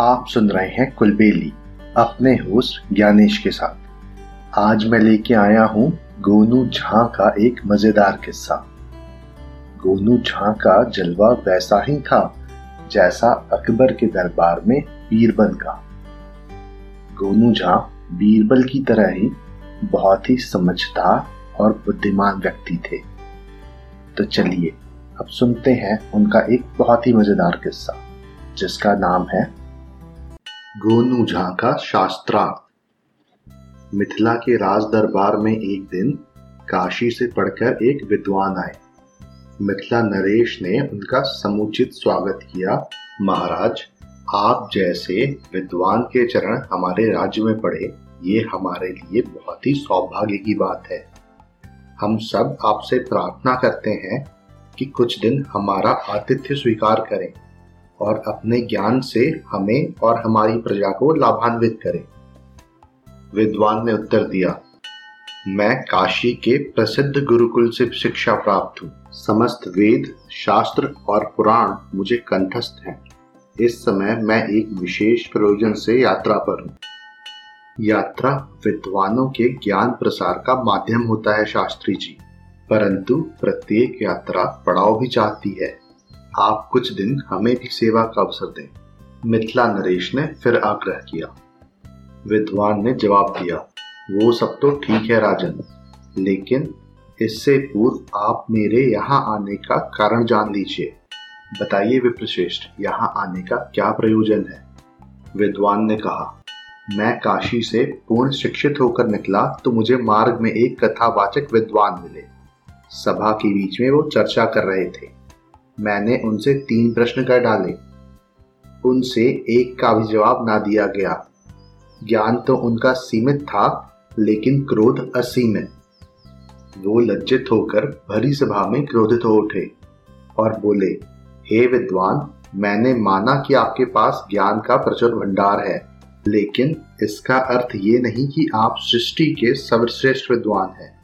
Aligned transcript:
आप 0.00 0.24
सुन 0.28 0.50
रहे 0.50 0.68
हैं 0.68 0.94
कुलबेली, 0.94 1.52
अपने 1.96 2.30
होस्ट 2.34 2.94
ज्ञानेश 2.94 3.38
के 3.38 3.50
साथ। 3.50 4.58
आज 4.58 4.86
मैं 4.86 4.98
लेके 4.98 5.34
आया 5.34 5.64
हूँ 5.64 5.98
गोनू 6.20 6.66
झा 6.66 7.02
का 7.06 7.34
एक 7.38 7.60
मज़ेदार 7.66 8.20
किस्सा। 8.24 8.54
गोनू 9.82 10.18
झा 10.18 10.52
का 10.52 10.90
जलवा 10.90 11.28
वैसा 11.28 11.84
ही 11.88 12.00
था, 12.00 12.34
जैसा 12.90 13.32
अकबर 13.52 13.92
के 13.92 14.06
दरबार 14.06 14.60
में 14.60 14.80
बीरबल 14.82 15.54
का। 15.54 15.82
गोनू 17.14 17.52
झा 17.52 17.76
बीरबल 18.12 18.64
की 18.64 18.84
तरह 18.84 19.12
ही 19.12 19.30
बहुत 19.84 20.30
ही 20.30 20.36
समझदार 20.36 21.26
और 21.60 21.82
बुद्धिमान 21.86 22.34
व्यक्ति 22.34 22.80
थे। 22.84 22.98
तो 24.16 24.24
चलिए, 24.24 24.74
अब 25.20 25.26
सुनते 25.26 25.74
हैं 25.74 26.12
उनका 26.12 26.46
एक 26.50 26.64
बहुत 26.78 27.06
ही 27.06 27.12
मज़ेदार 27.12 27.60
किस्सा, 27.64 27.96
जिसका 28.56 28.94
नाम 28.94 29.26
है 29.28 29.63
गोनू 30.76 31.26
झा 31.26 31.48
का 31.50 31.76
शास्त्रार्थ 31.76 32.70
मिथिला 33.94 34.34
के 34.34 34.56
राज 34.56 34.82
दरबार 34.82 35.36
में 35.36 35.52
एक 35.52 35.82
दिन 35.82 36.10
काशी 36.68 37.10
से 37.10 37.26
पढ़कर 37.26 37.84
एक 37.84 38.04
विद्वान 38.10 38.56
आए। 38.56 38.72
मिथिला 39.62 40.02
नरेश 40.02 40.58
ने 40.62 40.80
उनका 40.80 41.20
समुचित 41.20 41.90
स्वागत 41.92 42.38
किया, 42.42 42.88
महाराज, 43.22 43.82
आप 44.34 44.68
जैसे 44.72 45.38
विद्वान 45.54 46.02
के 46.02 46.26
चरण 46.26 46.62
हमारे 46.72 47.12
राज्य 47.12 47.42
में 47.42 47.60
पढ़े, 47.60 47.94
ये 48.22 48.46
हमारे 48.52 48.88
लिए 48.88 49.22
बहुत 49.22 49.66
ही 49.66 49.74
सौभाग्य 49.74 50.36
की 50.36 50.54
बात 50.54 50.82
है। 50.90 51.06
हम 52.00 52.18
सब 52.18 52.56
आपसे 52.64 52.98
प्रार्थना 52.98 53.54
करते 53.54 53.90
हैं 53.90 54.24
कि 54.78 54.84
कुछ 54.84 55.20
दिन 55.20 55.46
हमारा 55.52 55.90
आतिथ्य 55.90 56.54
स्वीकार 56.54 57.06
करें। 57.10 57.43
और 58.00 58.22
अपने 58.26 58.60
ज्ञान 58.60 59.00
से 59.00 59.42
हमें 59.48 59.94
और 60.02 60.20
हमारी 60.20 60.58
प्रजा 60.58 60.90
को 60.90 61.14
लाभान्वित 61.14 61.78
करें। 61.82 62.02
विद्वान 63.34 63.86
ने 63.86 63.92
उत्तर 63.92 64.24
दिया, 64.24 64.60
मैं 65.48 65.82
काशी 65.82 66.32
के 66.34 66.56
प्रसिद्ध 66.58 67.24
गुरुकुल 67.24 67.70
से 67.70 67.90
शिक्षा 67.92 68.34
प्राप्त 68.34 68.82
हूँ। 68.82 68.90
समस्त 69.12 69.68
वेद, 69.68 70.14
शास्त्र 70.30 70.94
और 71.08 71.24
पुराण 71.36 71.74
मुझे 71.94 72.16
कंठस्थ 72.16 72.86
हैं। 72.86 73.02
इस 73.60 73.80
समय 73.84 74.16
मैं 74.16 74.48
एक 74.48 74.68
विशेष 74.72 75.26
प्रयोजन 75.26 75.72
से 75.72 76.00
यात्रा 76.00 76.36
पर 76.38 76.62
हूँ। 76.62 76.76
यात्रा 77.80 78.30
विद्वानों 78.66 79.28
के 79.28 79.48
ज्ञान 79.54 79.90
प्रसार 79.90 80.42
का 80.46 80.62
माध्यम 80.62 81.02
होता 81.02 81.36
है 81.36 81.44
शास्त्री 81.44 81.94
जी, 81.94 82.16
परंतु 82.70 83.16
प्रत्येक 83.40 83.98
यात्रा 84.02 84.44
पड़ाव 84.66 84.98
भी 84.98 85.08
चाहती 85.08 85.56
है। 85.62 85.83
आप 86.38 86.68
कुछ 86.72 86.92
दिन 86.92 87.20
हमें 87.28 87.54
भी 87.56 87.68
सेवा 87.68 88.02
का 88.04 88.22
अवसर 88.22 88.46
दें। 88.52 88.68
मिथिला 89.26 89.66
नरेश 89.72 90.14
ने 90.14 90.26
फिर 90.42 90.56
आग्रह 90.56 90.96
किया। 91.10 91.34
विद्वान 92.26 92.82
ने 92.82 92.92
जवाब 92.94 93.34
दिया, 93.38 93.56
वो 94.12 94.32
सब 94.32 94.58
तो 94.62 94.70
ठीक 94.76 95.10
है 95.10 95.20
राजन, 95.20 95.62
लेकिन 96.18 96.74
इससे 97.20 97.56
पूर्व 97.58 98.18
आप 98.18 98.46
मेरे 98.50 98.82
यहाँ 98.84 99.22
आने 99.28 99.56
का 99.58 99.76
कारण 99.94 100.24
जान 100.24 100.52
लीजिए। 100.52 100.94
बताइए 101.60 101.98
विप्रश्रेष्ठ, 101.98 102.62
यहाँ 102.80 103.12
आने 103.16 103.42
का 103.42 103.56
क्या 103.74 103.90
प्रयोजन 103.92 104.44
है? 104.52 104.62
विद्वान 105.36 105.84
ने 105.84 105.96
कहा, 105.96 106.42
मैं 106.96 107.18
काशी 107.18 107.62
से 107.62 107.84
पूर्ण 108.08 108.30
शिक्षित 108.32 108.80
होकर 108.80 109.06
निकला 109.06 109.46
तो 109.64 109.72
मुझे 109.72 109.96
मार्ग 109.96 110.40
में 110.40 110.50
एक 110.50 110.84
कथावाचक 110.84 111.52
विद्वान 111.52 112.00
मिले। 112.02 112.24
सभा 112.90 113.32
के 113.32 113.48
बीच 113.48 113.80
में 113.80 113.90
वो 113.90 114.02
चर्चा 114.04 114.44
कर 114.44 114.64
रहे 114.64 114.84
थे। 114.86 115.23
मैंने 115.80 116.20
उनसे 116.24 116.54
तीन 116.54 116.94
प्रश्न 116.94 117.24
कर 117.24 117.40
डाले। 117.40 117.74
उनसे 118.88 119.22
एक 119.50 119.80
का 119.80 119.92
भी 119.92 120.12
जवाब 120.12 120.48
ना 120.48 120.58
दिया 120.58 120.86
गया। 120.86 121.28
ज्ञान 122.04 122.36
तो 122.36 122.56
उनका 122.56 122.92
सीमित 122.92 123.42
था, 123.42 123.96
लेकिन 124.18 124.64
क्रोध 124.64 125.12
असीमित। 125.16 125.70
वो 126.78 127.00
लज्जित 127.00 127.44
होकर 127.52 127.84
भरी 127.84 128.34
सभा 128.34 128.66
में 128.66 128.86
क्रोधित 128.86 129.20
हो 129.24 129.34
उठे 129.34 129.72
और 130.38 130.60
बोले, 130.60 130.90
हे 131.46 131.66
विद्वान, 131.66 132.30
मैंने 132.58 132.94
माना 132.94 133.42
कि 133.46 133.54
आपके 133.54 133.84
पास 133.84 134.26
ज्ञान 134.30 134.60
का 134.60 134.76
प्रचुर 134.76 135.14
भंडार 135.14 135.66
है, 135.66 135.88
लेकिन 136.28 136.76
इसका 137.02 137.36
अर्थ 137.36 137.68
ये 137.76 137.98
नहीं 137.98 138.28
कि 138.28 138.50
आप 138.54 138.74
सृष्टि 138.78 139.26
के 139.26 139.54
सर्वश्रेष्ठ 139.54 140.30
विद्वान 140.30 140.68
हैं। 140.68 140.94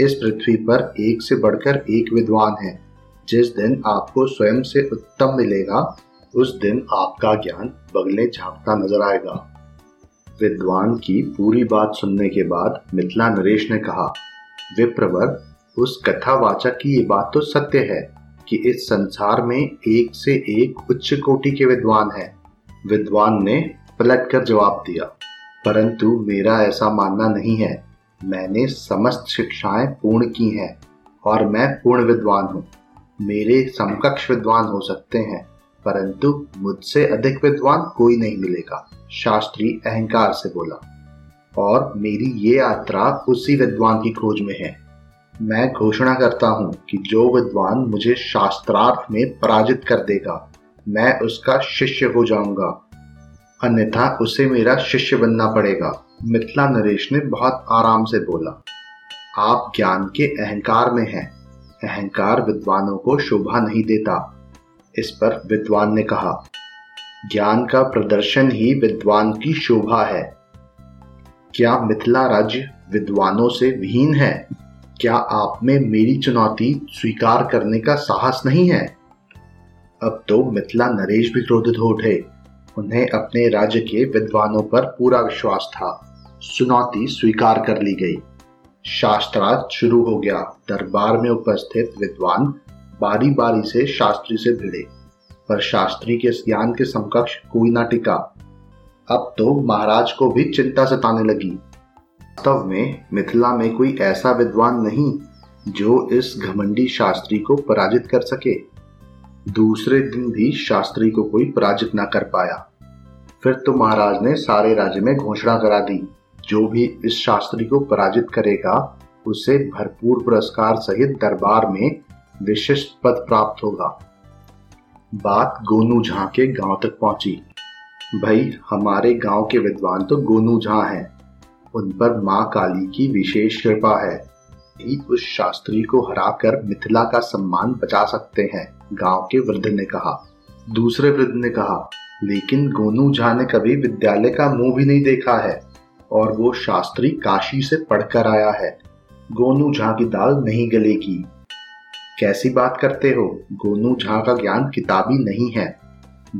इस 0.00 0.14
पृथ्वी 0.14 0.56
पर 0.56 0.94
एक 1.00 1.22
से 1.22 1.36
बढ़कर 1.36 1.84
एक 1.90 2.12
विद्वान 2.12 2.64
है। 2.64 2.83
जिस 3.28 3.54
दिन 3.56 3.82
आपको 3.86 4.26
स्वयं 4.26 4.62
से 4.62 4.88
उत्तम 4.92 5.34
मिलेगा, 5.36 5.80
उस 6.34 6.54
दिन 6.60 6.86
आपका 6.94 7.34
ज्ञान 7.34 7.68
बगले 7.94 8.26
झांकता 8.26 8.74
नज़र 8.76 9.02
आएगा। 9.02 9.34
विद्वान 10.38 10.94
की 10.96 11.20
पूरी 11.36 11.64
बात 11.64 11.94
सुनने 11.94 12.28
के 12.28 12.42
बाद 12.42 12.80
मिथिला 12.94 13.28
नरेश 13.28 13.70
ने 13.70 13.78
कहा, 13.78 14.12
विप्रवर, 14.78 15.38
उस 15.76 16.00
कथावाचक 16.06 16.78
की 16.78 16.96
ये 16.96 17.04
बात 17.06 17.30
तो 17.34 17.40
सत्य 17.42 17.78
है 17.84 18.00
कि 18.48 18.56
इस 18.70 18.86
संसार 18.88 19.42
में 19.42 19.56
एक 19.56 20.14
से 20.14 20.32
एक 20.52 20.90
उच्च 20.90 21.12
कोटि 21.20 21.50
के 21.50 21.64
विद्वान 21.64 22.10
हैं। 22.16 22.28
विद्वान 22.86 23.42
ने 23.42 23.58
पलट 23.98 24.28
कर 24.30 24.44
जवाब 24.44 24.82
दिया, 24.86 25.04
परंतु 25.64 26.18
मेरा 26.28 26.60
ऐसा 26.62 26.90
मानना 26.90 27.28
नहीं 27.28 27.56
है। 27.56 27.82
मैंने 28.20 28.66
समस्त 28.68 29.24
शिक्षाएँ 29.28 29.86
पूर्ण 30.02 30.26
की 30.28 30.48
हैं 30.50 30.76
और 31.24 31.44
मैं 31.46 31.68
पूर्ण 31.74 32.04
विद्वान 32.04 32.44
हूँ। 32.44 32.66
मेरे 33.20 33.68
समकक्ष 33.68 34.30
विद्वान 34.30 34.64
हो 34.64 34.80
सकते 34.80 35.18
हैं, 35.18 35.44
परंतु 35.84 36.46
मुझसे 36.58 37.06
अधिक 37.06 37.44
विद्वान 37.44 37.82
कोई 37.96 38.16
नहीं 38.16 38.36
मिलेगा, 38.36 38.90
शास्त्री 39.12 39.80
अहंकार 39.86 40.32
से 40.32 40.48
बोला। 40.48 40.80
और 41.58 41.92
मेरी 41.96 42.48
ये 42.48 42.56
यात्रा 42.56 43.24
उसी 43.28 43.56
विद्वान 43.56 43.98
की 43.98 44.12
खोज 44.12 44.40
में 44.40 44.54
है। 44.60 44.76
मैं 45.42 45.72
घोषणा 45.72 46.14
करता 46.14 46.46
हूँ 46.46 46.74
कि 46.90 46.98
जो 46.98 47.34
विद्वान 47.34 47.78
मुझे 47.78 48.14
शास्त्रार्थ 48.14 49.10
में 49.10 49.38
पराजित 49.38 49.84
कर 49.84 49.96
देगा, 49.96 50.52
मैं 50.88 51.20
उसका 51.20 51.58
शिष्य 51.58 52.06
हो 52.06 52.24
जाऊँगा। 52.24 52.90
अन्यथा 53.62 54.18
उसे 54.20 54.46
मेरा 54.46 54.76
शिष्य 54.76 55.16
बनना 55.16 55.46
पड़ेगा, 55.46 56.04
मिथिला 56.24 56.68
नरेश 56.68 57.08
ने 57.12 57.20
बहुत 57.20 57.64
आराम 57.70 58.04
से 58.04 58.18
बोला। 58.18 58.62
आप 59.38 59.72
ज्ञान 59.76 60.04
के 60.04 60.26
अहंकार 60.44 60.90
में 60.90 61.12
हैं। 61.12 61.43
अहंकार 61.84 62.42
विद्वानों 62.42 62.96
को 62.96 63.18
शोभा 63.18 63.60
नहीं 63.60 63.84
देता। 63.84 64.34
इस 64.98 65.10
पर 65.10 65.42
विद्वान 65.46 65.94
ने 65.94 66.02
कहा, 66.02 66.44
ज्ञान 67.32 67.66
का 67.66 67.82
प्रदर्शन 67.82 68.50
ही 68.50 68.74
विद्वान 68.74 69.32
की 69.32 69.54
शोभा 69.54 70.04
है। 70.04 70.36
क्या 71.54 71.78
मिथिला 71.78 72.26
राज्य 72.26 72.70
विद्वानों 72.92 73.48
से 73.48 73.70
विहीन 73.70 74.14
है? 74.14 74.48
क्या 75.00 75.14
आप 75.14 75.60
में 75.62 75.80
मेरी 75.80 76.18
चुनौती 76.18 76.86
स्वीकार 76.90 77.48
करने 77.52 77.80
का 77.80 77.94
साहस 77.94 78.42
नहीं 78.46 78.70
है? 78.70 78.96
अब 80.02 80.24
तो 80.28 80.50
मिथिला 80.50 80.86
नरेश 80.86 81.32
भी 81.34 81.40
क्रोधित 81.40 81.74
हो 81.78 81.84
उठे। 81.84 82.24
उन्हें 82.78 83.08
अपने 83.08 83.48
राज्य 83.48 83.80
के 83.80 84.04
विद्वानों 84.04 84.62
पर 84.62 84.80
पूरा 84.80 85.20
विश्वास 85.20 85.70
था। 85.74 86.10
चुनौती 86.56 87.06
स्वीकार 87.06 87.64
कर 87.66 87.82
ली 87.82 87.94
गई। 87.94 88.22
शास्त्रार्थ 88.84 89.74
शुरू 89.74 90.02
हो 90.04 90.18
गया। 90.18 90.38
दरबार 90.68 91.16
में 91.16 91.30
उपस्थित 91.30 91.94
विद्वान 92.00 92.46
बारी 93.00 93.30
बारी 93.30 93.62
से 93.62 93.86
शास्त्री 93.86 94.36
से 94.36 94.52
भिड़े, 94.52 94.82
पर 95.48 95.60
शास्त्री 95.60 96.16
के 96.16 96.30
ज्ञान 96.30 96.72
के 96.72 96.84
समकक्ष 96.84 97.36
कोई 97.52 97.70
ना 97.70 97.82
टिका। 97.82 98.14
अब 99.08 99.34
तो 99.38 99.54
महाराज 99.60 100.12
को 100.12 100.30
भी 100.30 100.44
चिंता 100.44 100.84
सताने 100.84 101.32
लगी। 101.32 101.50
वास्तव 101.50 102.64
में 102.64 103.04
मिथिला 103.12 103.54
में 103.56 103.76
कोई 103.76 103.96
ऐसा 104.00 104.32
विद्वान 104.32 104.80
नहीं, 104.80 105.18
जो 105.68 106.08
इस 106.08 106.34
घमंडी 106.44 106.86
शास्त्री 106.88 107.38
को 107.38 107.56
पराजित 107.56 108.06
कर 108.06 108.20
सके। 108.20 108.54
दूसरे 109.52 110.00
दिन 110.00 110.30
भी 110.30 110.52
शास्त्री 110.52 111.10
को 111.10 111.22
कोई 111.22 111.50
पराजित 111.50 111.94
ना 111.94 112.04
कर 112.04 112.24
पाया। 112.24 112.70
फिर 113.42 113.52
तो 113.52 113.72
महाराज 113.72 114.22
ने 114.22 114.34
सारे 114.34 114.74
राज्य 114.74 115.00
में 115.00 115.16
घोषणा 115.16 115.58
करा 115.58 115.80
दी। 115.80 116.13
जो 116.48 116.68
भी 116.68 116.98
इस 117.04 117.12
शास्त्री 117.12 117.64
को 117.64 117.80
पराजित 117.80 118.26
करेगा, 118.34 118.98
उसे 119.26 119.58
भरपूर 119.58 120.22
पुरस्कार 120.22 120.76
सहित 120.76 121.08
दरबार 121.08 121.68
में 121.68 122.00
विशिष्ट 122.42 122.88
पद 123.04 123.24
प्राप्त 123.28 123.64
होगा। 123.64 123.98
बात 125.14 125.58
गोनू 125.62 126.02
झा 126.02 126.24
के 126.24 126.46
गाँव 126.46 126.80
तक 126.82 126.98
पहुँची। 127.00 127.42
भाई, 128.14 128.52
हमारे 128.70 129.14
गाँव 129.14 129.48
के 129.50 129.58
विद्वान 129.58 130.04
तो 130.04 130.16
गोनू 130.16 130.60
झा 130.60 130.82
हैं। 130.86 131.18
उन 131.74 131.90
पर 131.90 132.20
माँ 132.20 132.50
काली 132.54 132.86
की 132.86 133.12
विशेष 133.12 133.62
कृपा 133.62 134.06
है। 134.06 134.34
उस 135.10 135.20
शास्त्री 135.20 135.82
को 135.82 136.00
हराकर 136.00 136.62
मिथिला 136.62 137.04
का 137.04 137.18
सम्मान 137.18 137.72
बचा 137.72 138.04
सकते 138.04 138.50
हैं, 138.54 138.74
गाँव 138.92 139.28
के 139.32 139.38
वृद्ध 139.38 139.66
ने 139.66 139.84
कहा। 139.84 140.26
दूसरे 140.70 141.10
वृद्ध 141.10 141.32
ने 141.34 141.50
कहा, 141.50 141.90
लेकिन 142.24 142.72
गोनू 142.72 143.12
झा 143.12 143.34
ने 143.34 143.44
कभी 143.44 143.76
विद्यालय 143.76 144.30
का 144.30 144.54
मुँह 144.54 144.74
भी 144.74 144.84
नहीं 144.84 145.02
देखा 145.02 145.38
है। 145.38 145.63
और 146.14 146.32
वो 146.32 146.52
शास्त्री 146.52 147.10
काशी 147.10 147.62
से 147.62 147.76
पढ़कर 147.76 148.26
आया 148.26 148.50
है। 148.50 148.78
गोनू 149.32 149.72
झा 149.72 149.92
की 149.92 150.04
दाल 150.04 150.34
नहीं 150.44 150.68
गलेगी। 150.72 151.24
कैसी 152.20 152.50
बात 152.50 152.78
करते 152.80 153.08
हो? 153.08 153.40
गोनू 153.52 153.96
झा 153.96 154.20
का 154.20 154.34
ज्ञान 154.34 154.70
किताबी 154.74 155.24
नहीं 155.24 155.50
है। 155.52 155.80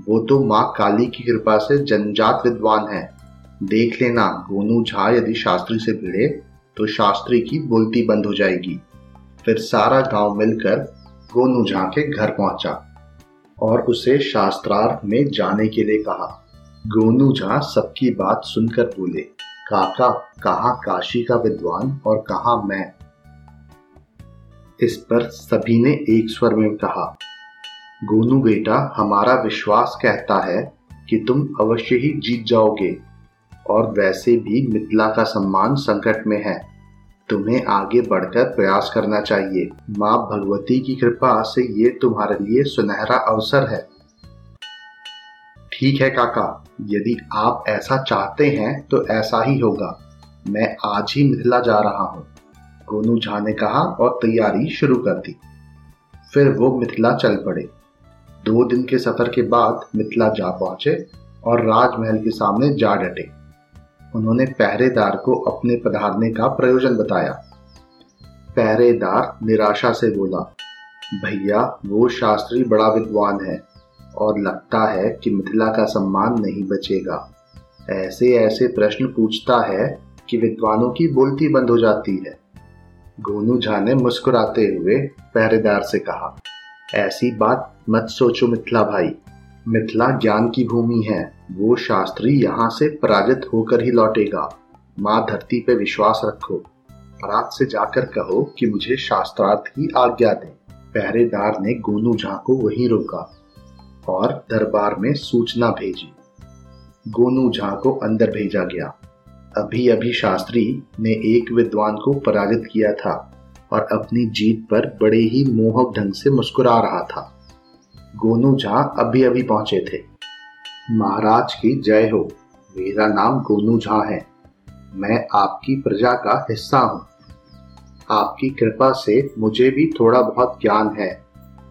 वो 0.09 0.19
तो 0.19 0.45
माँ 0.45 0.73
काली 0.77 1.07
की 1.07 1.23
कृपा 1.23 1.59
से 1.59 1.85
जनजात 1.85 2.43
विद्वान 2.47 2.89
है। 2.89 3.15
देख 3.63 4.03
लेना, 4.03 4.47
गोनू 4.51 4.85
झा 4.85 5.11
यदि 5.11 5.35
शास्त्री 5.35 5.79
से 5.79 5.93
भिड़े 5.93 6.43
तो 6.77 6.87
शास्त्री 6.87 7.41
की 7.41 7.59
बोलती 7.59 8.07
बंद 8.07 8.27
हो 8.27 8.35
जाएगी। 8.35 8.81
फिर 9.45 9.57
सारा 9.57 10.01
गाँव 10.01 10.35
मिलकर 10.35 10.95
गोनू 11.35 11.65
झा 11.65 11.81
के 11.81 12.17
घर 12.17 12.31
पहुँचा 12.31 12.97
और 13.63 13.81
उसे 13.83 14.19
शास्त्रार्थ 14.19 15.05
में 15.05 15.29
जाने 15.29 15.69
के 15.69 15.85
लिए 15.85 15.99
कहा। 15.99 16.45
गोनू 16.87 17.33
झा 17.33 17.59
सबकी 17.59 18.11
बात 18.11 18.41
सुनकर 18.45 18.85
बोले। 18.85 19.35
काका, 19.71 20.11
कहा 20.43 20.71
काशी 20.71 21.23
का 21.23 21.37
विद्वान 21.37 22.01
और 22.07 22.19
कहा 22.19 22.63
मैं। 22.63 22.93
इस 24.81 24.97
पर 24.97 25.29
सभी 25.29 25.83
ने 25.83 25.91
एक 25.91 26.31
स्वर 26.31 26.55
में 26.55 26.77
कहा, 26.77 27.17
गोनू 28.05 28.43
बेटा, 28.43 28.95
हमारा 28.97 29.35
विश्वास 29.35 29.99
कहता 30.03 30.45
है 30.45 30.73
कि 31.11 31.25
तुम 31.29 31.49
अवश्य 31.61 31.97
ही 31.97 32.21
जीत 32.21 32.45
जाओगे 32.47 32.99
और 33.71 33.91
वैसे 33.91 34.37
भी 34.37 34.67
मिथिला 34.67 35.09
का 35.09 35.25
सम्मान 35.25 35.75
संकट 35.75 36.27
में 36.27 36.45
है। 36.45 36.67
तुम्हें 37.29 37.65
आगे 37.65 38.01
बढ़कर 38.01 38.45
प्रयास 38.45 38.91
करना 38.95 39.21
चाहिए। 39.21 39.71
माँ 39.99 40.19
भगवती 40.19 40.81
की 40.81 40.95
कृपा 40.95 41.43
से 41.43 41.83
ये 41.83 41.99
तुम्हारे 42.03 42.45
लिए 42.45 42.63
सुनहरा 42.63 43.17
अवसर 43.17 43.69
है। 43.69 43.94
ठीक 45.75 46.01
है 46.03 46.09
काका, 46.11 46.65
यदि 46.81 47.17
आप 47.35 47.65
ऐसा 47.69 48.03
चाहते 48.03 48.49
हैं 48.51 48.87
तो 48.89 49.03
ऐसा 49.09 49.43
ही 49.45 49.59
होगा। 49.59 49.99
मैं 50.49 50.77
आज 50.87 51.13
ही 51.17 51.25
मिथिला 51.31 51.61
जा 51.61 51.79
रहा 51.79 52.05
हूँ। 52.05 52.27
गोनू 52.89 53.19
झा 53.19 53.39
ने 53.39 53.53
कहा 53.53 53.81
और 54.01 54.19
तैयारी 54.23 54.71
शुरू 54.71 54.97
कर 54.97 55.19
दी। 55.19 55.37
फिर 56.35 56.49
वो 56.49 56.79
मिथिला 56.79 57.15
चल 57.17 57.37
पड़े। 57.37 57.63
दो 58.45 58.65
दिन 58.65 58.85
के 58.85 58.99
सफ़र 58.99 59.29
के 59.29 59.43
बाद 59.43 59.81
मिथिला 59.97 60.29
जा 60.29 60.51
पहुँचे 60.51 60.95
और 61.45 61.65
राजमहल 61.65 62.19
के 62.19 62.31
सामने 62.31 62.75
जा 62.75 62.95
डटे। 62.95 63.29
उन्होंने 64.15 64.47
पहरेदार 64.59 65.17
को 65.17 65.35
अपने 65.51 65.77
पधारने 65.77 66.31
का 66.31 66.49
प्रयोजन 66.49 66.97
बताया। 66.97 67.33
पहरेदार 68.57 69.47
निराशा 69.47 69.93
से 69.93 70.17
बोला, 70.17 70.39
भैया, 71.15 71.61
वो 71.87 72.09
शास्त्री 72.09 72.65
बड़ा 72.65 72.89
विद्वान 72.89 73.45
है। 73.47 73.63
और 74.19 74.39
लगता 74.39 74.91
है 74.91 75.19
कि 75.25 75.31
मिथिला 75.31 75.67
का 75.67 75.85
सम्मान 75.85 76.41
नहीं 76.41 76.63
बचेगा। 76.63 77.31
ऐसे 77.91 78.37
ऐसे 78.37 78.67
प्रश्न 78.67 79.07
पूछता 79.07 79.57
है 79.67 79.99
कि 80.29 80.37
विद्वानों 80.37 80.91
की 80.91 81.09
बोलती 81.09 81.49
बंद 81.49 81.71
हो 81.71 81.79
जाती 81.79 82.17
है। 82.27 82.39
गोनू 83.21 83.59
झा 83.59 83.81
ने 83.81 83.95
मुस्कुराते 83.95 84.67
हुए 84.67 84.97
पहरेदार 85.35 85.83
से 85.83 85.99
कहा, 85.99 86.37
ऐसी 86.95 87.31
बात 87.31 87.75
मत 87.91 88.07
सोचो 88.09 88.47
मिथिला 88.47 88.83
भाई। 88.83 89.15
मिथिला 89.69 90.11
ज्ञान 90.11 90.51
की 90.51 90.65
भूमि 90.65 91.03
है। 91.03 91.33
वो 91.53 91.77
शास्त्री 91.77 92.43
यहाँ 92.43 92.69
से 92.71 92.89
पराजित 92.89 93.41
होकर 93.53 93.83
ही 93.83 93.91
लौटेगा। 93.91 94.49
माँ 95.01 95.27
धरती 95.31 95.61
पे 95.61 95.75
विश्वास 95.75 96.21
रखो। 96.25 96.57
रात 97.25 97.51
से 97.53 97.67
जाकर 97.67 98.05
कहो 98.05 98.55
कि 98.59 98.67
मुझे 98.67 98.97
शास्त्रार्थ 98.97 99.69
की 99.69 99.89
आज्ञा 99.97 100.33
दे। 100.33 100.53
पहरेदार 100.95 101.61
ने 101.61 101.75
गोनू 101.75 102.15
झा 102.15 102.43
को 102.47 102.57
वहीं 102.57 102.89
रोका। 102.89 103.44
और 104.09 104.45
दरबार 104.51 104.95
में 104.95 105.15
सूचना 105.15 105.71
भेजी। 105.71 106.13
गोनू 107.09 107.51
झा 107.51 107.71
को 107.71 107.93
अंदर 107.93 108.31
भेजा 108.31 108.65
गया। 108.65 108.95
अभी 109.57 109.89
अभी 109.89 110.13
शास्त्री 110.13 110.83
ने 111.01 111.11
एक 111.11 111.53
विद्वान 111.53 111.97
को 111.97 112.13
पराजित 112.13 112.63
किया 112.73 112.93
था 112.93 113.33
और 113.73 113.81
अपनी 113.81 114.27
जीत 114.27 114.67
पर 114.71 114.99
बड़े 115.03 115.19
ही 115.19 115.45
मोहक 115.45 115.99
ढंग 115.99 116.13
से 116.13 116.31
मुस्कुरा 116.31 116.81
रहा 116.81 117.03
था। 117.03 117.41
गोनू 118.17 118.57
झा 118.57 118.77
अभी 118.99 119.23
अभी 119.23 119.43
पहुँचे 119.43 119.85
थे। 119.93 120.03
महाराज 120.91 121.55
की 121.55 121.81
जय 121.81 122.09
हो। 122.09 122.29
मेरा 122.77 123.07
नाम 123.07 123.41
गोनू 123.41 123.79
झा 123.79 124.05
है। 124.11 124.27
मैं 124.95 125.29
आपकी 125.35 125.81
प्रजा 125.81 126.13
का 126.13 126.47
हिस्सा 126.51 126.79
हूँ। 126.79 127.07
आपकी 128.11 128.49
कृपा 128.49 128.93
से 128.93 129.35
मुझे 129.39 129.71
भी 129.71 129.93
थोड़ा 130.01 130.23
बहुत 130.23 130.59
ज्ञान 130.63 130.97
है। 130.99 131.24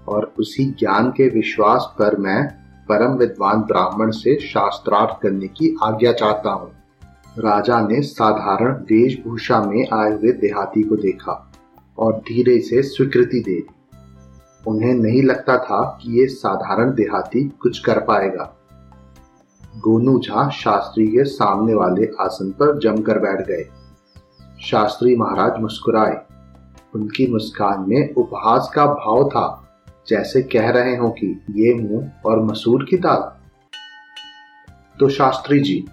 और 0.08 0.34
उसी 0.40 0.66
ज्ञान 0.66 1.10
के 1.10 1.30
विश्वास 1.30 1.96
पर 2.00 2.18
मैं 2.18 2.48
परम 2.90 3.18
विद्वान 3.18 3.62
ब्राह्मण 3.62 4.12
से 4.12 4.40
शास्त्रार्थ 4.40 5.22
करने 5.22 5.48
की 5.48 5.78
आज्ञा 5.84 6.12
चाहता 6.12 6.52
हूँ। 6.52 6.72
राजा 7.40 7.88
ने 7.88 8.02
साधारण 8.02 8.74
वेशभूषा 8.74 9.62
में 9.62 9.88
आए 9.94 10.12
हुए 10.12 10.32
देहाती 10.32 10.84
को 10.84 10.96
देखा 10.96 11.52
और 11.98 12.14
धीरे 12.14 12.60
से 12.60 12.82
स्वीकृति 12.82 13.40
दे 13.40 13.60
दी। 13.62 13.68
उन्हें 14.68 14.94
नहीं 14.94 15.24
लगता 15.24 15.58
था 15.58 16.00
कि 16.02 16.22
ये 16.22 16.28
साधारण 16.28 16.94
देहाती 16.94 17.50
कुछ 17.50 17.80
कर 17.80 18.00
पाएगा। 18.00 18.58
गोनू 19.78 20.20
झा 20.20 20.50
शास्त्री 20.50 21.08
के 21.08 21.24
सामने 21.24 21.74
वाले 21.74 22.06
आसन 22.20 22.52
पर 22.52 22.80
जमकर 22.80 23.20
बैठ 23.20 23.48
गए। 23.48 23.70
शास्त्री 24.62 25.16
महाराज 25.16 25.60
मुस्कुराए। 25.60 26.22
उनकी 26.96 27.28
मुस्कान 27.28 27.86
में 27.90 28.14
उपहास 28.14 28.72
का 28.76 28.86
भाव 28.86 29.30
था। 29.30 29.63
जैसे 30.08 30.42
कह 30.42 30.70
रहे 30.70 30.96
हो 30.98 31.10
कि 31.10 31.42
ये 31.50 31.74
मुँह 31.74 32.12
और 32.26 32.44
मसूर 32.44 32.86
की 32.90 32.98
दाल। 32.98 33.44
तो 35.00 35.10
शास्त्री 35.10 35.60
जी, 35.60 35.86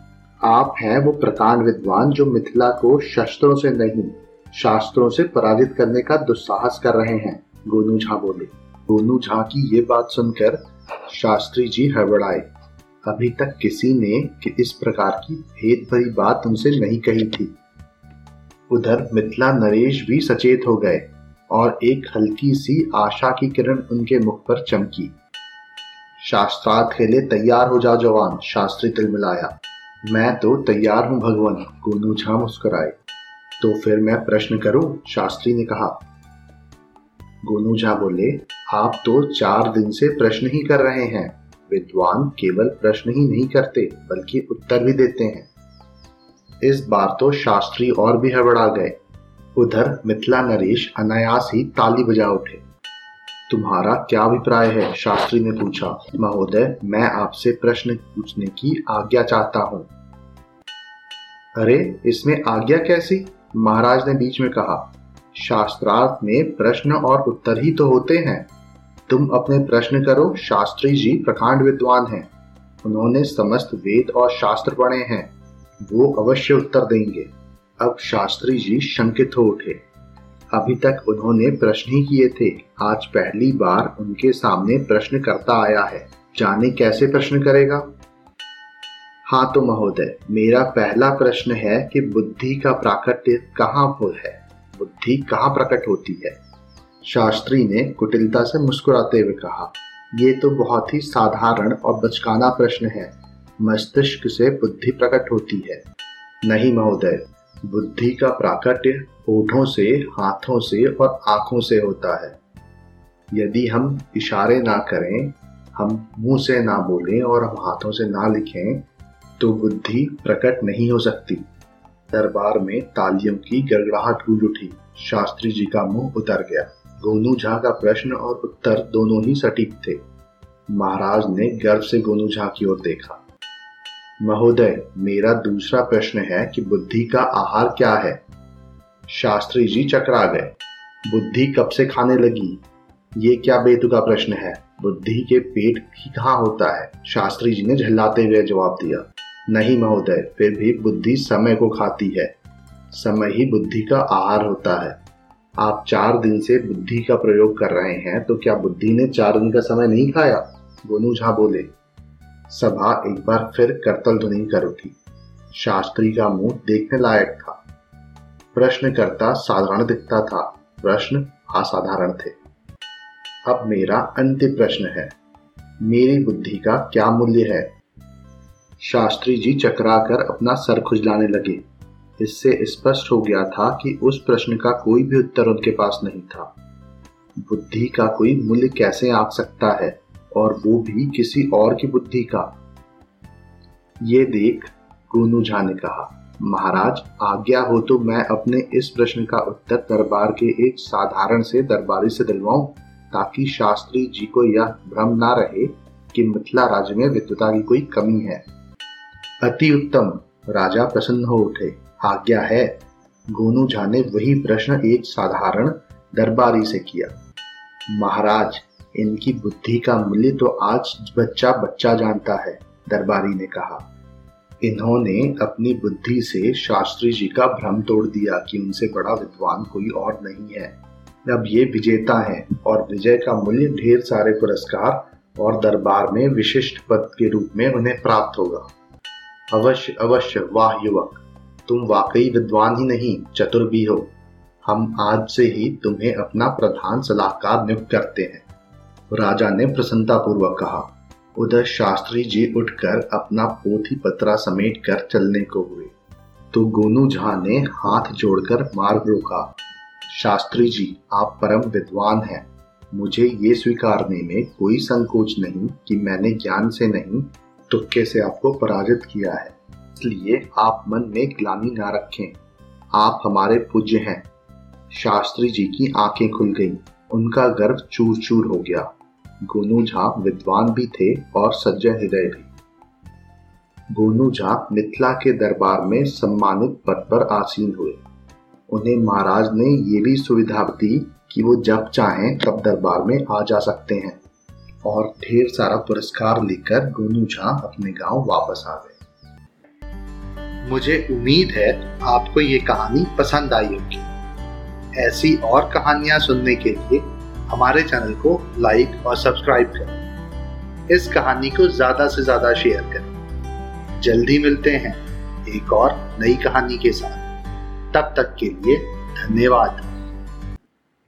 आप 0.45 0.75
हैं 0.81 0.99
वो 0.99 1.13
प्रकांड 1.13 1.63
विद्वान 1.63 2.11
जो 2.11 2.27
मिथिला 2.27 2.71
को 2.71 3.01
शस्त्रों 3.01 3.55
से 3.55 3.71
नहीं, 3.71 4.11
शास्त्रों 4.55 5.09
से 5.09 5.23
पराजित 5.23 5.75
करने 5.79 6.03
का 6.03 6.17
दुस्साहस 6.17 6.81
कर 6.83 6.95
रहे 6.95 7.19
हैं। 7.19 7.47
गोनू 7.69 7.99
झा 7.99 8.17
बोले। 8.17 8.45
गोनू 8.89 9.19
झा 9.19 9.43
की 9.43 9.77
ये 9.77 9.83
बात 9.83 10.09
सुनकर 10.11 10.65
शास्त्री 11.13 11.69
जी 11.69 11.89
हड़बड़ाए। 11.89 12.51
अभी 13.09 13.31
तक 13.31 13.59
किसी 13.63 13.95
ने 13.95 14.23
कि 14.23 14.57
इस 14.61 14.73
प्रकार 14.73 15.11
की 15.29 15.35
भेद 15.35 15.87
भरी 15.93 16.11
बात 16.11 16.43
उनसे 16.47 16.81
नहीं 16.81 17.01
कही 17.01 17.29
थी। 17.29 17.55
उधर 18.71 19.09
मिथिला 19.15 19.53
नरेश 19.53 20.07
भी 20.07 20.21
सचेत 20.21 20.63
हो 20.67 20.77
गए। 20.77 21.09
और 21.51 21.79
एक 21.85 22.07
हल्की 22.17 22.55
सी 22.55 22.91
आशा 22.95 23.31
की 23.31 23.49
किरण 23.49 23.79
उनके 23.93 24.19
मुख 24.19 24.47
पर 24.47 24.65
चमकी। 24.69 25.15
शास्त्रार्थ 26.31 26.99
के 26.99 27.07
लिए 27.07 27.21
तैयार 27.21 27.69
हो 27.69 27.79
जाओ 27.79 27.97
जवान, 27.97 28.39
शास्त्री 28.39 28.91
तिल 28.91 29.09
मिलाया। 29.09 29.59
मैं 30.13 30.37
तो 30.37 30.57
तैयार 30.57 31.09
हूँ 31.09 31.21
भगवान 31.21 31.55
गोनू 31.55 32.15
झा 32.15 32.33
मुस्कुराए। 32.39 32.93
तो 33.63 33.81
फिर 33.81 33.99
मैं 33.99 34.25
प्रश्न 34.25 34.59
करूँ? 34.59 35.03
शास्त्री 35.09 35.55
ने 35.55 35.65
कहा। 35.65 36.07
गोनू 37.45 37.77
झा 37.77 37.95
बोले, 37.95 38.41
आप 38.75 38.93
तो 38.95 39.35
चार 39.35 39.73
दिन 39.73 39.91
से 39.91 40.09
प्रश्न 40.09 40.47
ही 40.47 40.65
कर 40.65 40.81
रहे 40.81 41.05
हैं। 41.05 41.41
विद्वान 41.71 42.29
केवल 42.29 42.69
प्रश्न 42.69 43.11
ही 43.11 43.29
नहीं 43.29 43.49
करते, 43.49 43.91
बल्कि 43.95 44.49
उत्तर 44.51 44.85
भी 44.85 44.93
देते 44.93 45.25
हैं। 45.25 45.51
इस 46.65 46.87
बार 46.89 47.17
तो 47.21 47.33
शास्त्री 47.33 47.91
और 47.91 48.17
भी 48.17 48.31
हड़बड़ा 48.31 48.67
गए। 48.67 49.00
उधर 49.61 50.03
मिथिला 50.07 50.43
नरेश 50.43 50.93
अनायास 50.99 51.51
ही 51.55 51.65
ताली 51.65 52.05
बजा 52.05 52.29
उठे। 52.29 52.63
तुम्हारा 53.51 53.95
क्या 53.95 54.23
अभिप्राय 54.23 54.69
है? 54.69 54.95
शास्त्री 54.95 55.41
ने 55.41 55.61
पूछा। 55.61 55.87
महोदय, 56.21 56.77
मैं 56.85 57.03
आपसे 57.03 57.51
प्रश्न 57.51 57.95
पूछने 57.95 58.47
की 58.47 58.85
आज्ञा 58.91 59.23
चाहता 59.23 59.61
हूँ। 59.61 59.87
अरे, 61.57 62.01
इसमें 62.07 62.43
आज्ञा 62.49 62.79
कैसी? 62.79 63.27
महाराज 63.57 64.09
ने 64.09 64.15
बीच 64.15 64.41
में 64.41 64.51
कहा। 64.51 64.93
शास्त्रार्थ 65.37 66.25
में 66.25 66.57
प्रश्न 66.57 66.93
और 66.93 67.21
उत्तर 67.21 67.63
ही 67.63 67.73
तो 67.73 67.89
होते 67.89 68.17
हैं। 68.17 68.47
तुम 69.11 69.29
अपने 69.29 69.59
प्रश्न 69.59 70.05
करो। 70.05 70.35
शास्त्री 70.37 70.97
जी 70.97 71.23
प्रकांड 71.25 71.63
विद्वान 71.63 72.07
हैं। 72.07 72.31
उन्होंने 72.87 73.25
समस्त 73.25 73.71
वेद 73.75 74.11
और 74.11 74.31
शास्त्र 74.31 74.75
पढ़े 74.75 74.99
हैं। 74.99 75.41
वो 75.93 76.13
अवश्य 76.13 76.55
उत्तर 76.55 76.81
देंगे। 76.81 77.41
अब 77.81 77.97
शास्त्री 78.01 78.59
जी 78.59 78.81
शंकित 78.81 79.31
हो 79.37 79.43
उठे। 79.43 79.81
अभी 80.55 80.75
तक 80.75 81.05
उन्होंने 81.09 81.51
प्रश्न 81.51 81.93
ही 81.93 82.03
किए 82.05 82.29
थे। 82.29 82.51
आज 82.83 83.07
पहली 83.07 83.53
बार 83.53 83.97
उनके 84.01 84.33
सामने 84.33 84.77
प्रश्न 84.79 85.21
करता 85.21 85.63
आया 85.65 85.85
है। 85.85 86.09
जाने 86.37 86.71
कैसे 86.71 87.07
प्रश्न 87.07 87.43
करेगा? 87.43 87.77
हाँ 89.27 89.53
तो 89.55 89.63
महोदय, 89.63 90.17
मेरा 90.31 90.63
पहला 90.65 91.11
प्रश्न 91.11 91.53
है 91.53 91.89
कि 91.93 92.01
बुद्धि 92.01 92.55
का 92.57 92.73
प्राकट्य 92.73 93.37
कहाँ 93.57 93.99
है? 94.25 94.49
बुद्धि 94.79 95.17
कहाँ 95.17 95.51
प्रकट 95.51 95.89
होती 95.89 96.23
है? 96.27 96.37
शास्त्री 97.05 97.65
ने 97.65 97.85
कुटिलता 97.85 98.43
से 98.43 98.59
मुस्कुराते 98.59 99.21
हुए 99.21 99.33
कहा, 99.33 99.73
ये 100.15 100.33
तो 100.33 100.51
बहुत 100.51 100.95
ही 100.95 101.01
साधारण 101.01 101.73
और 101.73 101.95
बचकाना 101.95 102.49
प्रश्न 102.49 102.87
है। 102.87 103.13
मस्तिष्क 103.63 104.21
से 104.27 104.51
बुद्धि 104.51 104.91
प्रकट 104.91 105.33
होती 105.33 105.63
है। 105.71 105.83
नहीं 106.45 106.73
महोदय 106.73 107.27
बुद्धि 107.67 108.11
का 108.11 108.29
प्राकट्य 108.29 108.91
होठों 109.29 109.65
से, 109.65 109.83
हाथों 109.83 110.59
से 110.61 110.85
और 110.85 111.21
आँखों 111.29 111.61
से 111.61 111.77
होता 111.77 112.15
है। 112.25 112.39
यदि 113.35 113.67
हम 113.67 113.99
इशारे 114.17 114.61
ना 114.61 114.77
करें, 114.91 115.33
हम 115.77 116.09
मुँह 116.19 116.39
से 116.39 116.61
ना 116.65 116.79
बोलें 116.79 117.21
और 117.23 117.45
हम 117.45 117.57
हाथों 117.61 117.91
से 117.91 118.09
ना 118.09 118.27
लिखें 118.29 118.81
तो 119.41 119.53
बुद्धि 119.53 120.05
प्रकट 120.25 120.65
नहीं 120.65 120.91
हो 120.91 120.99
सकती। 120.99 121.35
दरबार 122.13 122.59
में 122.59 122.81
तालियों 122.83 123.35
की 123.37 123.63
गड़गड़ाहट 123.63 124.27
गूंज 124.27 124.43
उठी। 124.43 124.71
शास्त्री 124.99 125.51
जी 125.51 125.65
का 125.65 125.85
मुँह 125.85 126.13
उतर 126.17 126.43
गया। 126.43 126.63
गोनू 127.03 127.35
झा 127.35 127.57
का 127.59 127.71
प्रश्न 127.71 128.13
और 128.13 128.41
उत्तर 128.45 128.81
दोनों 128.93 129.25
ही 129.25 129.35
सटीक 129.35 129.75
थे। 129.89 129.95
महाराज 130.71 131.25
ने 131.29 131.49
गर्व 131.51 131.81
से 131.81 132.01
गोनू 132.01 132.29
झा 132.29 132.47
की 132.47 132.65
ओर 132.65 132.81
देखा। 132.81 133.27
महोदय, 134.23 134.83
मेरा 134.99 135.33
दूसरा 135.33 135.81
प्रश्न 135.81 136.19
है 136.19 136.53
कि 136.55 136.63
बुद्धि 136.63 137.05
का 137.05 137.21
आहार 137.21 137.75
क्या 137.79 137.95
है? 137.95 138.23
शास्त्री 139.09 139.67
जी 139.67 139.85
चकरा 139.85 140.27
गए। 140.27 140.53
बुद्धि 141.11 141.47
कब 141.47 141.69
से 141.69 141.87
खाने 141.87 142.15
लगी? 142.15 142.61
ये 143.19 143.37
क्या 143.37 143.59
बेतुका 143.59 144.01
प्रश्न 144.01 144.33
है? 144.33 144.63
बुद्धि 144.83 145.27
के 145.29 145.39
पेट 145.39 145.87
ही 145.99 146.11
कहाँ 146.17 146.39
होता 146.39 146.81
है? 146.81 146.93
शास्त्री 147.07 147.55
जी 147.55 147.63
ने 147.63 147.77
झल्लाते 147.77 148.25
हुए 148.25 148.43
जवाब 148.43 148.77
दिया। 148.85 149.13
नहीं 149.51 149.79
महोदय, 149.79 150.31
फिर 150.39 150.51
भी 150.51 150.79
बुद्धि 150.79 151.17
समय 151.17 151.55
को 151.55 151.69
खाती 151.69 152.09
है। 152.19 152.37
समय 152.91 153.29
ही 153.31 153.47
बुद्धि 153.47 153.83
का 153.83 153.99
आहार 153.99 154.47
होता 154.47 154.89
है। 154.89 155.01
आप 155.59 155.85
चार 155.89 156.19
दिन 156.19 156.41
से 156.41 156.59
बुद्धि 156.59 156.99
का 156.99 157.15
प्रयोग 157.15 157.59
कर 157.59 157.71
रहे 157.71 157.95
हैं 157.95 158.25
तो 158.25 158.37
क्या 158.37 158.55
बुद्धि 158.55 158.93
ने 158.93 159.07
चार 159.07 159.39
दिन 159.39 159.53
का 159.53 159.61
समय 159.61 159.87
नहीं 159.87 160.13
खाया? 160.13 160.37
गोनू 160.87 161.15
झा 161.15 161.33
बोले। 161.33 161.80
सभा 162.51 163.03
एक 163.07 163.27
बार 163.27 163.53
फिर 163.57 163.73
करतल 163.73 164.19
ध्वनि 164.19 164.47
कर 164.47 164.65
उठी। 164.65 164.97
शास्त्री 165.55 166.13
का 166.13 166.29
मुँह 166.29 166.61
देखने 166.67 166.99
लायक 166.99 167.29
था। 167.29 167.65
प्रश्नकर्ता 168.55 169.33
साधारण 169.33 169.87
दिखता 169.87 170.25
था। 170.25 170.61
प्रश्न 170.83 171.27
असाधारण 171.57 172.13
थे। 172.13 172.31
अब 173.53 173.67
मेरा 173.67 173.99
अंतिम 173.99 174.57
प्रश्न 174.57 174.87
है। 174.87 175.09
मेरी 175.83 176.25
बुद्धि 176.25 176.57
का 176.57 176.91
क्या 176.93 177.11
मूल्य 177.11 177.43
है? 177.43 177.73
शास्त्री 178.81 179.37
जी 179.37 179.55
चकराकर 179.55 180.21
अपना 180.21 180.55
सर 180.55 180.81
खुजलाने 180.81 181.29
लगे। 181.29 181.61
इससे 182.21 182.59
स्पष्ट 182.63 183.13
हो 183.13 183.21
गया 183.21 183.45
था 183.45 183.71
कि 183.71 183.99
उस 184.03 184.25
प्रश्न 184.25 184.57
का 184.57 184.71
कोई 184.71 185.03
भी 185.03 185.19
उत्तर 185.19 185.47
उनके 185.47 185.71
पास 185.71 186.01
नहीं 186.05 186.21
था। 186.21 186.55
बुद्धि 187.39 187.87
का 187.87 188.07
कोई 188.07 188.43
मूल्य 188.43 188.69
कैसे 188.69 189.11
आ 189.11 189.29
सकता 189.29 189.85
है? 189.85 190.01
और 190.37 190.63
वो 190.67 190.79
भी 190.79 191.11
किसी 191.17 191.51
और 191.55 191.75
की 191.75 191.87
बुद्धि 191.87 192.23
का। 192.23 192.57
ये 194.03 194.25
देख 194.25 194.65
गोनू 195.17 195.43
झा 195.43 195.63
ने 195.63 195.75
कहा, 195.75 196.17
महाराज, 196.43 197.03
आज्ञा 197.23 197.61
हो 197.61 197.81
तो 197.81 197.99
मैं 197.99 198.25
अपने 198.25 198.69
इस 198.75 198.89
प्रश्न 198.89 199.25
का 199.25 199.39
उत्तर 199.39 199.77
दरबार 199.77 200.33
के 200.33 200.67
एक 200.67 200.75
साधारण 200.79 201.43
से 201.43 201.63
दरबारी 201.63 202.09
से 202.09 202.25
दिलवाऊं, 202.25 202.67
ताकि 203.13 203.47
शास्त्री 203.47 204.07
जी 204.07 204.27
को 204.27 204.45
यह 204.45 204.65
भ्रम 204.65 205.17
ना 205.17 205.35
रहे 205.35 205.67
कि 206.15 206.23
मिथिला 206.23 206.67
राज्य 206.67 206.95
में 206.95 207.09
विद्वता 207.09 207.53
की 207.53 207.63
कोई 207.63 207.81
कमी 207.81 208.21
है। 208.21 208.45
अति 209.43 209.73
उत्तम, 209.73 210.21
राजा 210.53 210.85
प्रसन्न 210.85 211.25
हो 211.25 211.37
उठे। 211.37 211.77
आज्ञा 212.05 212.41
है। 212.41 212.81
गोनू 213.31 213.67
झा 213.67 213.87
ने 213.87 214.01
वही 214.01 214.35
प्रश्न 214.35 214.81
एक 214.87 215.05
साधारण 215.05 215.69
दरबारी 216.15 216.65
से 216.65 216.79
किया। 216.79 217.33
महाराज 217.91 218.61
इनकी 218.99 219.33
बुद्धि 219.33 219.79
का 219.79 219.97
मूल्य 219.97 220.31
तो 220.33 220.47
आज 220.47 221.13
बच्चा 221.19 221.53
बच्चा 221.53 221.95
जानता 221.95 222.35
है, 222.45 222.59
दरबारी 222.89 223.35
ने 223.35 223.47
कहा। 223.47 223.97
इन्होंने 224.65 225.21
अपनी 225.43 225.75
बुद्धि 225.75 226.23
से 226.23 226.53
शास्त्री 226.55 227.13
जी 227.13 227.27
का 227.27 227.47
भ्रम 227.47 227.83
तोड़ 227.83 228.07
दिया 228.07 228.39
कि 228.51 228.59
उनसे 228.59 228.87
बड़ा 228.87 229.13
विद्वान 229.13 229.65
कोई 229.65 229.89
और 229.89 230.19
नहीं 230.23 230.55
है। 230.55 230.67
अब 231.33 231.45
ये 231.47 231.65
विजेता 231.65 232.19
हैं 232.33 232.47
और 232.67 232.83
विजय 232.91 233.17
का 233.17 233.33
मूल्य 233.43 233.69
ढेर 233.69 234.01
सारे 234.01 234.33
पुरस्कार 234.33 235.11
और 235.41 235.61
दरबार 235.61 236.11
में 236.13 236.29
विशिष्ट 236.29 236.83
पद 236.89 237.11
के 237.19 237.29
रूप 237.29 237.51
में 237.57 237.73
उन्हें 237.73 238.03
प्राप्त 238.03 238.39
होगा। 238.39 238.67
अवश्य 239.53 239.97
अवश्य, 240.01 240.41
वाह 240.53 240.85
युवक, 240.85 241.11
तुम 241.69 241.87
वाकई 241.87 242.31
विद्वान 242.31 242.77
ही 242.77 242.85
नहीं, 242.85 243.17
चतुर 243.37 243.69
भी 243.69 243.85
हो। 243.85 244.09
हम 244.67 244.97
आज 245.01 245.29
से 245.29 245.45
ही 245.45 245.81
तुम्हें 245.83 246.15
अपना 246.15 246.49
प्रधान 246.49 247.03
सलाहकार 247.03 247.67
नियुक्त 247.67 247.91
करते 247.91 248.23
हैं। 248.23 248.50
राजा 249.13 249.51
ने 249.51 249.67
प्रसन्नता 249.67 250.19
पूर्वक 250.19 250.57
कहा 250.61 251.11
उधर 251.39 251.65
शास्त्री 251.65 252.25
जी 252.25 252.53
उठकर 252.57 253.09
अपना 253.13 253.45
पोथी 253.47 253.97
पत्रा 253.97 254.37
समेट 254.37 254.77
कर 254.77 255.09
चलने 255.13 255.41
को 255.41 255.63
हुए। 255.63 255.85
तो 256.55 256.65
गोनू 256.65 257.09
झा 257.09 257.43
ने 257.43 257.57
हाथ 257.57 258.13
जोड़कर 258.13 258.63
मार्ग 258.77 259.03
रोका। 259.07 259.55
शास्त्री 260.23 260.71
जी 260.71 260.97
आप 261.15 261.39
परम 261.43 261.61
विद्वान 261.61 262.23
हैं। 262.23 262.47
मुझे 262.95 263.39
ये 263.41 263.55
स्वीकारने 263.55 264.23
में 264.23 264.47
कोई 264.47 264.77
संकोच 264.77 265.35
नहीं 265.39 265.69
कि 265.89 265.97
मैंने 265.97 266.33
ज्ञान 266.33 266.71
से 266.71 266.87
नहीं 266.87 267.23
तुक्के 267.71 268.05
से 268.05 268.21
आपको 268.21 268.53
पराजित 268.53 269.01
किया 269.11 269.35
है। 269.35 269.57
इसलिए 269.71 270.49
आप 270.59 270.85
मन 270.89 271.01
में 271.01 271.29
ग्लानी 271.29 271.71
ना 271.71 271.91
रखें। 271.91 272.33
आप 272.95 273.21
हमारे 273.27 273.59
पूज्य 273.59 273.99
हैं। 273.99 274.23
शास्त्री 274.93 275.49
जी 275.49 275.65
की 275.65 275.93
आँखें 275.97 276.31
खुल 276.31 276.53
गईं, 276.53 276.77
उनका 277.11 277.49
गर्व 277.49 277.77
चूर 277.93 278.17
चूर 278.17 278.47
हो 278.47 278.55
गया। 278.55 278.97
गोनू 279.45 279.83
झा 279.83 280.15
विद्वान 280.19 280.67
भी 280.67 280.87
थे 280.87 281.23
और 281.37 281.53
सज्जन 281.53 281.91
हृदय 281.91 282.27
भी। 282.27 282.45
गोनू 283.95 284.31
झा 284.31 284.69
मिथिला 284.73 285.13
के 285.13 285.33
दरबार 285.33 285.81
में 285.81 286.05
सम्मानित 286.05 286.71
पद 286.87 287.07
पर 287.11 287.23
आसीन 287.23 287.75
हुए। 287.79 287.93
उन्हें 288.71 288.97
महाराज 288.97 289.49
ने 289.53 289.95
ये 289.95 290.01
भी 290.01 290.17
सुविधा 290.17 290.63
दी 290.63 291.13
कि 291.33 291.43
वो 291.43 291.57
जब 291.57 291.91
चाहें 291.91 292.39
तब 292.39 292.63
दरबार 292.65 293.03
में 293.03 293.25
आ 293.31 293.43
जा 293.43 293.59
सकते 293.59 293.95
हैं 293.95 294.21
और 294.87 295.05
ढेर 295.09 295.49
सारा 295.49 295.77
पुरस्कार 295.77 296.43
लेकर 296.43 296.91
गोनू 296.91 297.25
झा 297.25 297.51
अपने 297.65 297.93
गाँव 297.93 298.25
वापस 298.29 298.65
आ 298.69 298.75
गए। 298.75 298.91
मुझे 300.71 301.09
उम्मीद 301.11 301.49
है 301.51 301.99
आपको 302.03 302.41
ये 302.41 302.59
कहानी 302.59 303.07
पसंद 303.19 303.53
आई 303.53 303.67
होगी। 303.67 304.01
ऐसी 305.01 305.37
और 305.37 305.71
कहानियाँ 305.75 306.19
सुनने 306.19 306.55
के 306.55 306.71
लिए 306.71 307.10
हमारे 307.51 307.83
चैनल 307.83 308.15
को 308.15 308.41
लाइक 308.59 309.07
और 309.07 309.17
सब्सक्राइब 309.17 309.73
करें। 309.77 310.89
इस 310.89 311.07
कहानी 311.09 311.51
को 311.51 311.67
ज़्यादा 311.69 312.07
से 312.09 312.23
ज़्यादा 312.23 312.53
शेयर 312.55 312.83
करें। 312.93 314.01
जल्दी 314.01 314.39
मिलते 314.39 314.71
हैं 314.77 314.95
एक 315.49 315.73
और 315.73 315.95
नई 316.21 316.35
कहानी 316.35 316.79
के 316.79 316.93
साथ। 316.93 317.19
तब 317.95 318.15
तक 318.17 318.35
के 318.41 318.47
लिए 318.47 318.77
धन्यवाद। 319.17 319.83